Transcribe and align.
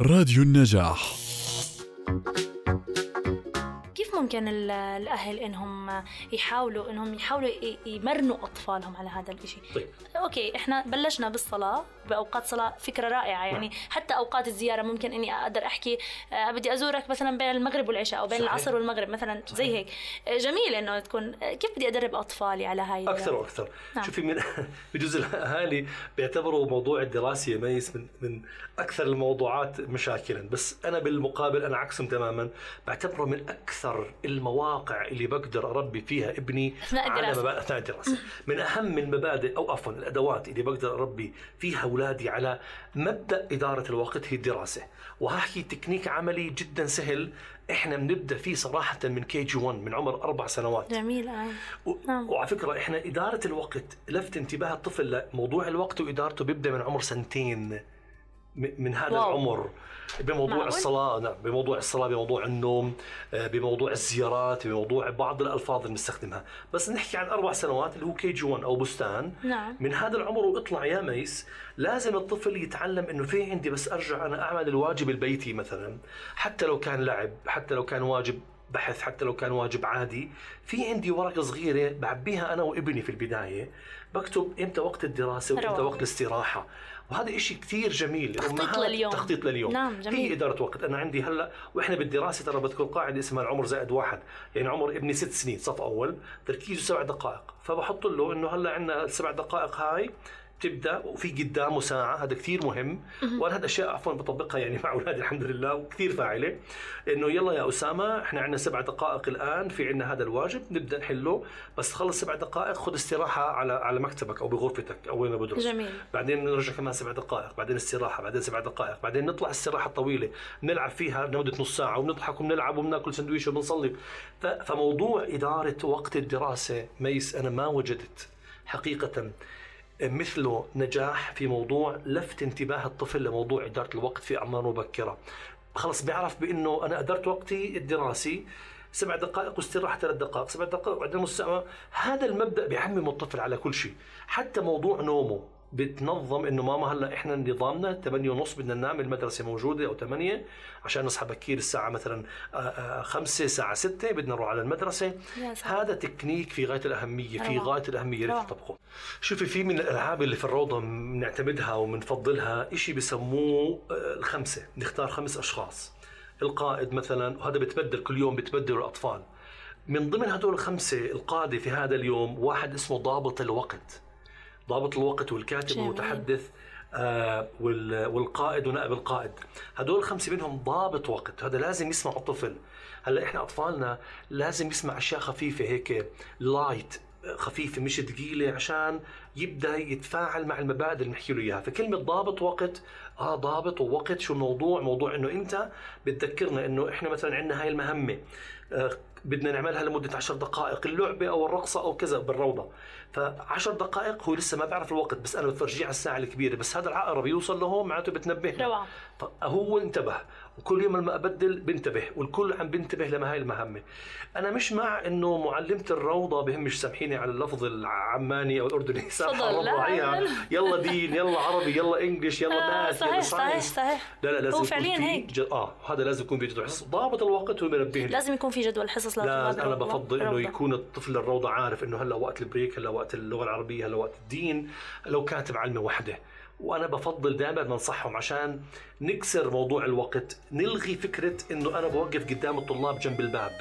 راديو 0.00 0.42
النجاح. 0.42 1.23
كيف 4.14 4.22
ممكن 4.22 4.48
ال- 4.48 4.70
الأهل 4.70 5.38
إنهم 5.38 6.02
يحاولوا 6.32 6.90
إنهم 6.90 7.14
يحاولوا 7.14 7.50
يمرنوا 7.86 8.36
أطفالهم 8.44 8.96
على 8.96 9.08
هذا 9.08 9.32
الشيء 9.32 9.62
طيب. 9.74 9.88
أوكي 10.16 10.56
إحنا 10.56 10.82
بلشنا 10.86 11.28
بالصلاة 11.28 11.84
بأوقات 12.08 12.46
صلاة 12.46 12.74
فكرة 12.78 13.08
رائعة 13.08 13.46
يعني. 13.46 13.70
حتى 13.90 14.14
أوقات 14.14 14.48
الزيارة 14.48 14.82
ممكن 14.82 15.12
إني 15.12 15.34
أقدر 15.34 15.66
أحكي 15.66 15.98
آه، 16.32 16.50
بدي 16.52 16.72
أزورك 16.72 17.10
مثلا 17.10 17.38
بين 17.38 17.50
المغرب 17.50 17.88
والعشاء 17.88 18.20
أو 18.20 18.26
بين 18.26 18.38
صحيح. 18.38 18.50
العصر 18.52 18.74
والمغرب 18.74 19.08
مثلا 19.08 19.42
زي 19.48 19.76
هيك. 19.76 19.86
آه، 20.28 20.36
جميل 20.38 20.74
إنه 20.74 21.00
تكون 21.00 21.34
آه، 21.42 21.54
كيف 21.54 21.70
بدي 21.76 21.88
أدرب 21.88 22.14
أطفالي 22.14 22.66
على 22.66 22.82
هاي 22.82 23.04
أكثر 23.08 23.34
وأكثر. 23.34 23.68
نعم. 23.96 24.04
شوفي 24.04 24.22
من 24.22 24.40
بجوز 24.94 25.16
الأهالي 25.16 25.86
بيعتبروا 26.16 26.66
موضوع 26.66 27.02
الدراسة 27.02 27.52
يا 27.52 27.58
Miss 27.58 27.96
من 27.96 28.06
من 28.20 28.42
أكثر 28.78 29.04
الموضوعات 29.04 29.80
مشاكلا. 29.80 30.48
بس 30.48 30.84
أنا 30.84 30.98
بالمقابل 30.98 31.64
أنا 31.64 31.76
عكسهم 31.76 32.06
تماما. 32.08 32.48
بعتبره 32.86 33.24
من 33.24 33.48
أكثر 33.48 34.13
المواقع 34.24 35.06
اللي 35.06 35.26
بقدر 35.26 35.70
أربي 35.70 36.00
فيها 36.00 36.30
ابني 36.30 36.74
على 36.92 37.20
الدراسة. 37.20 37.40
مبادئ 37.42 37.58
أثناء 37.58 37.78
الدراسة 37.78 38.18
من 38.46 38.58
أهم 38.60 38.98
المبادئ 38.98 39.56
أو 39.56 39.70
عفوا 39.70 39.92
الأدوات 39.92 40.48
اللي 40.48 40.62
بقدر 40.62 40.94
أربي 40.94 41.32
فيها 41.58 41.78
أولادي 41.82 42.28
على 42.28 42.60
مبدأ 42.94 43.48
إدارة 43.52 43.88
الوقت 43.90 44.26
هي 44.28 44.36
الدراسة 44.36 44.82
وهحكي 45.20 45.62
تكنيك 45.62 46.08
عملي 46.08 46.50
جدا 46.50 46.86
سهل 46.86 47.32
إحنا 47.70 47.96
بنبدأ 47.96 48.36
فيه 48.36 48.54
صراحة 48.54 48.98
من 49.04 49.22
KG 49.22 49.58
1 49.58 49.78
من 49.78 49.94
عمر 49.94 50.22
أربع 50.24 50.46
سنوات 50.46 50.90
جميل 50.90 51.28
آه. 51.28 51.46
و- 51.86 51.96
نعم. 52.06 52.30
وعلى 52.30 52.46
فكرة 52.46 52.78
إحنا 52.78 52.98
إدارة 52.98 53.40
الوقت 53.46 53.84
لفت 54.08 54.36
انتباه 54.36 54.72
الطفل 54.72 55.22
لموضوع 55.34 55.68
الوقت 55.68 56.00
وإدارته 56.00 56.44
بيبدأ 56.44 56.70
من 56.70 56.82
عمر 56.82 57.00
سنتين 57.00 57.80
من 58.56 58.94
هذا 58.94 59.18
wow. 59.18 59.30
العمر. 59.30 59.70
بموضوع 60.20 60.56
معقول؟ 60.56 60.68
الصلاة 60.68 61.20
نعم 61.20 61.34
بموضوع 61.44 61.78
الصلاة 61.78 62.08
بموضوع 62.08 62.44
النوم 62.44 62.94
آه، 63.34 63.46
بموضوع 63.46 63.90
الزيارات 63.92 64.66
بموضوع 64.66 65.10
بعض 65.10 65.42
الألفاظ 65.42 65.76
اللي 65.76 65.88
بنستخدمها 65.88 66.44
بس 66.72 66.90
نحكي 66.90 67.16
عن 67.16 67.26
أربع 67.26 67.52
سنوات 67.52 67.94
اللي 67.94 68.06
هو 68.06 68.14
KG 68.14 68.44
1 68.46 68.64
أو 68.64 68.76
بستان. 68.76 69.32
نعم. 69.44 69.76
من 69.80 69.94
هذا 69.94 70.16
العمر 70.16 70.38
واطلع 70.46 70.84
يا 70.86 71.00
Miss 71.00 71.46
لازم 71.76 72.16
الطفل 72.16 72.56
يتعلم 72.56 73.04
إنه 73.04 73.24
في 73.24 73.50
عندي 73.50 73.70
بس 73.70 73.92
أرجع 73.92 74.26
أنا 74.26 74.42
أعمل 74.42 74.68
الواجب 74.68 75.10
البيتي 75.10 75.52
مثلا. 75.52 75.96
حتى 76.36 76.66
لو 76.66 76.78
كان 76.80 77.04
لعب 77.04 77.30
حتى 77.46 77.74
لو 77.74 77.84
كان 77.84 78.02
واجب 78.02 78.40
بحث 78.70 79.00
حتى 79.00 79.24
لو 79.24 79.36
كان 79.36 79.52
واجب 79.52 79.86
عادي. 79.86 80.30
في 80.66 80.86
عندي 80.88 81.10
ورقة 81.10 81.42
صغيرة 81.42 81.92
بعبيها 81.98 82.52
أنا 82.52 82.62
وابني 82.62 83.02
في 83.02 83.08
البداية. 83.08 83.70
بكتب 84.14 84.52
إمتى 84.60 84.80
وقت 84.80 85.04
الدراسة 85.04 85.54
وإمتى. 85.54 85.82
وقت 85.82 85.96
الاستراحة. 85.96 86.66
وهذا 87.10 87.36
إشي 87.36 87.54
كثير 87.54 87.90
جميل. 87.90 88.34
تخطيط 88.34 88.78
لليوم. 88.78 89.12
تخطيط 89.12 89.44
لليوم. 89.44 89.72
نعم، 89.72 90.00
جميل. 90.00 90.16
هي 90.16 90.32
إدارة 90.32 90.62
وقت. 90.62 90.84
أنا 90.84 90.98
عندي 90.98 91.22
هلأ 91.22 91.50
وإحنا 91.74 91.96
بالدراسة 91.96 92.44
ترى 92.44 92.60
بذكر 92.60 92.84
قاعدة 92.84 93.18
اسمها 93.18 93.42
العمر 93.42 93.66
زائد 93.66 93.90
واحد. 93.90 94.18
يعني 94.54 94.68
عمر 94.68 94.90
ابني 94.90 95.12
ست 95.12 95.32
سنين 95.32 95.58
صف 95.58 95.80
أول. 95.80 96.16
تركيزه 96.46 96.80
سبع 96.80 97.02
دقائق. 97.02 97.54
فبحط 97.62 98.06
له 98.06 98.32
إنه 98.32 98.48
هلأ 98.48 98.70
عندنا 98.70 99.04
السبع 99.04 99.30
دقائق 99.30 99.76
هاي. 99.76 100.10
تبدأ 100.60 100.98
وفي 100.98 101.30
قدامه 101.30 101.80
ساعه 101.80 102.16
هذا 102.16 102.34
كثير 102.34 102.66
مهم. 102.66 102.98
وأنا 103.38 103.56
هذا 103.56 103.66
أشياء 103.66 103.88
عفوا 103.88 104.12
بطبقها 104.12 104.58
يعني 104.58 104.80
مع 104.84 104.92
أولادي 104.92 105.18
الحمد 105.18 105.44
لله 105.44 105.74
وكثير 105.74 106.12
فاعلة. 106.12 106.56
إنه 107.08 107.30
يلا 107.30 107.52
يا 107.52 107.68
أسامة 107.68 108.22
إحنا 108.22 108.40
عندنا 108.40 108.56
سبع 108.56 108.80
دقائق 108.80 109.28
الآن 109.28 109.68
في 109.68 109.88
عندنا 109.88 110.12
هذا 110.12 110.22
الواجب 110.22 110.62
نبدأ 110.70 110.98
نحله. 110.98 111.44
بس 111.78 111.90
تخلص 111.90 112.20
سبع 112.20 112.34
دقائق 112.34 112.76
خذ 112.76 112.94
استراحة 112.94 113.42
على 113.42 113.72
على 113.72 114.00
مكتبك 114.00 114.42
أو 114.42 114.48
بغرفتك 114.48 114.96
أو 115.08 115.18
وين 115.18 115.32
ما 115.32 115.36
بدرس. 115.36 115.64
جميل. 115.64 115.90
بعدين 116.14 116.44
نرجع 116.44 116.72
كمان 116.72 116.92
سبع 116.92 117.12
دقائق 117.12 117.56
بعدين 117.56 117.76
استراحة 117.76 118.22
بعدين 118.22 118.40
سبع 118.40 118.60
دقائق 118.60 119.02
بعدين 119.02 119.26
نطلع 119.26 119.50
استراحة 119.50 119.90
طويلة. 119.90 120.30
نلعب 120.62 120.90
فيها 120.90 121.26
لمدة 121.26 121.52
نص 121.60 121.76
ساعة 121.76 121.98
وبنضحك 121.98 122.40
وبنلعب 122.40 122.78
وبناكل 122.78 123.14
سندويشه 123.14 123.50
وبنصلي. 123.50 123.96
فموضوع 124.64 125.24
إدارة 125.24 125.86
وقت 125.86 126.16
الدراسة 126.16 126.86
ميس 127.00 127.36
أنا 127.36 127.50
ما 127.50 127.66
وجدت 127.66 128.28
حقيقة 128.66 129.30
مثله 130.02 130.66
نجاح 130.76 131.32
في 131.32 131.46
موضوع 131.46 131.98
لفت 132.06 132.42
انتباه 132.42 132.86
الطفل 132.86 133.22
لموضوع 133.22 133.64
إدارة 133.64 133.90
الوقت 133.94 134.22
في 134.22 134.38
اعمار 134.38 134.62
مبكرة. 134.62 135.18
خلص 135.74 136.02
بيعرف 136.02 136.40
بأنه 136.40 136.86
أنا 136.86 137.00
أدرت 137.00 137.26
وقتي 137.26 137.76
الدراسي 137.76 138.46
سبع 138.92 139.16
دقائق 139.16 139.52
واستراحة 139.56 139.98
ثلاث 139.98 140.16
دقائق 140.16 140.48
سبع 140.48 140.64
دقائق 140.64 140.96
وبعدين 140.96 141.20
نص 141.20 141.36
ساعة. 141.36 141.64
هذا 141.90 142.26
المبدأ 142.26 142.66
بيعمم 142.66 143.08
الطفل 143.08 143.40
على 143.40 143.56
كل 143.56 143.74
شيء 143.74 143.94
حتى 144.26 144.60
موضوع 144.60 145.00
نومه. 145.00 145.40
بتنظم 145.74 146.46
انه 146.46 146.62
ماما 146.62 146.92
هلا 146.92 147.14
إحنا 147.14 147.36
نظامنا 147.36 148.00
8 148.04 148.30
ونص 148.30 148.54
بدنا 148.54 148.74
ننام 148.74 149.00
المدرسة 149.00 149.44
موجودة 149.44 149.86
أو 149.86 149.94
8 149.94 150.44
عشان 150.84 151.04
نصحى 151.04 151.26
بكير 151.26 151.58
الساعة 151.58 151.90
مثلا 151.90 152.24
5 153.02 153.44
الساعة 153.44 153.74
6 153.74 154.12
بدنا 154.12 154.34
نروح 154.34 154.48
على 154.48 154.60
المدرسة. 154.60 155.12
هذا 155.62 155.94
تكنيك 155.94 156.52
في 156.52 156.66
غاية 156.66 156.80
الأهمية 156.84 157.38
في. 157.42 157.58
غاية 157.58 157.82
الأهمية 157.88 158.26
روعة. 158.26 158.44
تطبقه 158.46 158.78
شوفي 159.20 159.46
في 159.46 159.64
من 159.64 159.80
الألعاب 159.80 160.22
اللي 160.22 160.36
في 160.36 160.44
الروضة 160.44 160.80
بنعتمدها 160.80 161.74
وبنفضلها 161.74 162.74
شيء 162.74 162.94
بسموه 162.94 163.78
آه، 163.90 164.14
الخمسة 164.14 164.66
نختار 164.76 165.08
خمس 165.08 165.36
أشخاص 165.38 165.92
القائد 166.42 166.92
مثلا 166.94 167.38
وهذا 167.38 167.58
بتبدل 167.58 168.02
كل 168.02 168.18
يوم 168.18 168.36
بتبدلوا 168.36 168.78
الأطفال 168.78 169.22
من 169.88 170.10
ضمن 170.10 170.30
هدول 170.30 170.54
الخمسة 170.54 170.98
القادة 170.98 171.58
في 171.58 171.70
هذا 171.70 171.94
اليوم 171.94 172.38
واحد 172.38 172.74
اسمه 172.74 172.98
ضابط 172.98 173.40
الوقت 173.40 174.00
ضابط 174.68 174.98
الوقت 174.98 175.32
والكاتب. 175.32 175.78
والمتحدث 175.78 176.50
آه 176.94 177.48
وال- 177.60 178.06
والقائد 178.06 178.66
ونائب 178.66 178.92
القائد. 178.92 179.30
هدول 179.76 179.98
الخمسة 179.98 180.32
منهم 180.32 180.56
ضابط 180.64 181.08
وقت. 181.08 181.44
هذا 181.44 181.58
لازم 181.58 181.88
يسمعوا 181.88 182.18
الطفل. 182.18 182.56
هلأ 183.02 183.24
إحنا 183.24 183.42
أطفالنا 183.42 183.98
لازم 184.30 184.68
يسمع 184.68 184.98
أشياء 184.98 185.20
خفيفة 185.20 185.64
هيك 185.64 186.06
لايت 186.40 187.00
خفيفة 187.36 187.82
مش 187.82 188.00
ثقيلة 188.00 188.52
عشان 188.52 189.00
يبدأ 189.36 189.76
يتفاعل 189.76 190.46
مع 190.46 190.58
المبادئ 190.58 190.92
اللي 191.02 191.04
بنحكي 191.04 191.32
له 191.32 191.42
إياها. 191.42 191.60
فكلمة 191.60 191.96
ضابط 191.98 192.42
وقت 192.42 192.82
آه 193.20 193.34
ضابط 193.34 193.80
ووقت 193.80 194.20
شو 194.20 194.34
الموضوع؟ 194.34 194.80
موضوع 194.80 195.14
إنه 195.14 195.30
أنت 195.30 195.68
بتذكرنا 196.06 196.66
إنه 196.66 196.88
إحنا 196.88 197.08
مثلا 197.08 197.36
عندنا 197.36 197.62
هاي 197.62 197.68
المهمة 197.68 198.18
آه 198.72 198.90
بدنا 199.24 199.52
نعملها 199.52 199.82
لمدة 199.82 200.16
عشر 200.16 200.34
دقائق 200.34 200.86
اللعبة 200.86 201.28
أو 201.28 201.46
الرقصة 201.46 201.80
أو 201.80 201.96
كذا 201.96 202.18
بالروضة. 202.18 202.68
فعشر 203.12 203.70
دقائق 203.72 204.22
هو 204.22 204.34
لسه 204.34 204.58
ما 204.58 204.64
بيعرف 204.64 204.92
الوقت 204.92 205.14
بس 205.14 205.36
أنا 205.36 205.46
بفرجيه 205.46 205.84
على 205.84 205.90
الساعة 205.90 206.16
الكبيرة 206.16 206.56
بس 206.56 206.76
هذا 206.76 206.88
العقرب 206.88 207.26
يوصل 207.26 207.60
لهون 207.60 207.88
معناته 207.88 208.12
بتنبه. 208.12 208.54
روعة. 208.64 208.86
فهو 209.20 209.78
انتبه. 209.78 210.14
وكل 210.58 210.82
يوم 210.82 210.96
لما 210.96 211.14
أبدل 211.14 211.60
بنتبه 211.60 212.02
والكل 212.16 212.52
عم 212.52 212.68
بنتبه 212.68 213.06
لما 213.06 213.32
هاي 213.32 213.38
المهمة. 213.38 213.82
أنا 214.36 214.50
مش 214.50 214.72
مع 214.72 215.06
إنه 215.06 215.38
معلمة 215.38 215.84
الروضة 215.90 216.42
بهمش 216.42 216.80
سامحيني 216.80 217.16
على 217.16 217.30
اللفظ 217.30 217.64
العماني 217.64 218.60
أو 218.60 218.66
الأردني 218.66 219.10
سامحة 219.10 219.34
تفضل. 219.34 219.58
الله. 219.68 220.28
يلا 220.50 220.76
دين 220.82 221.14
يلا 221.14 221.38
عربي 221.40 221.76
يلا 221.78 222.00
إنجليش 222.00 222.42
يلا 222.42 222.54
آه، 222.54 222.84
ماث 222.86 223.02
يلا 223.02 223.03
صحيح 223.06 223.20
صحيح 223.22 223.60
صحيح 223.60 224.16
لا 224.22 224.30
لا 224.30 224.40
لازم 224.40 224.56
هو 224.56 224.64
يكون 224.64 224.64
فعليا 224.64 225.00
هيك. 225.00 225.26
ج... 225.26 225.40
آه 225.40 225.72
هذا 225.88 226.04
لازم 226.04 226.24
يكون 226.24 226.38
في 226.38 226.46
جدول 226.46 226.64
حصص. 226.64 226.84
ضابط 226.84 227.22
الوقت 227.22 227.62
هو 227.62 227.68
بينبهني 227.68 228.06
لازم 228.06 228.34
يكون 228.34 228.50
في 228.50 228.60
جدول 228.60 228.90
حصص 228.90 229.18
لا 229.18 229.50
أنا. 229.50 229.74
بفضل 229.74 230.22
إنه. 230.22 230.40
يكون 230.40 230.72
الطفل 230.74 231.16
الروضة 231.16 231.50
عارف 231.50 231.84
إنه 231.84 232.02
هلأ 232.02 232.14
وقت 232.14 232.42
البريك 232.42 232.78
هلأ 232.78 232.88
وقت 232.88 233.14
اللغة 233.14 233.44
العربية 233.44 233.86
هلأ 233.86 233.96
وقت 233.96 234.14
الدين. 234.22 234.70
لو 235.06 235.24
كانت 235.24 235.52
معلمه 235.52 235.80
وحدة. 235.80 236.18
وأنا 236.60 236.86
بفضل 236.86 237.36
دائما 237.36 237.62
بنصحهم 237.62 238.16
عشان 238.16 238.60
نكسر 239.00 239.50
موضوع 239.50 239.84
الوقت 239.84 240.36
نلغي 240.52 240.94
فكرة 240.94 241.36
إنه 241.50 241.78
أنا 241.78 241.88
بوقف 241.88 242.24
قدام 242.30 242.58
الطلاب 242.58 242.98
جنب 242.98 243.20
الباب. 243.20 243.52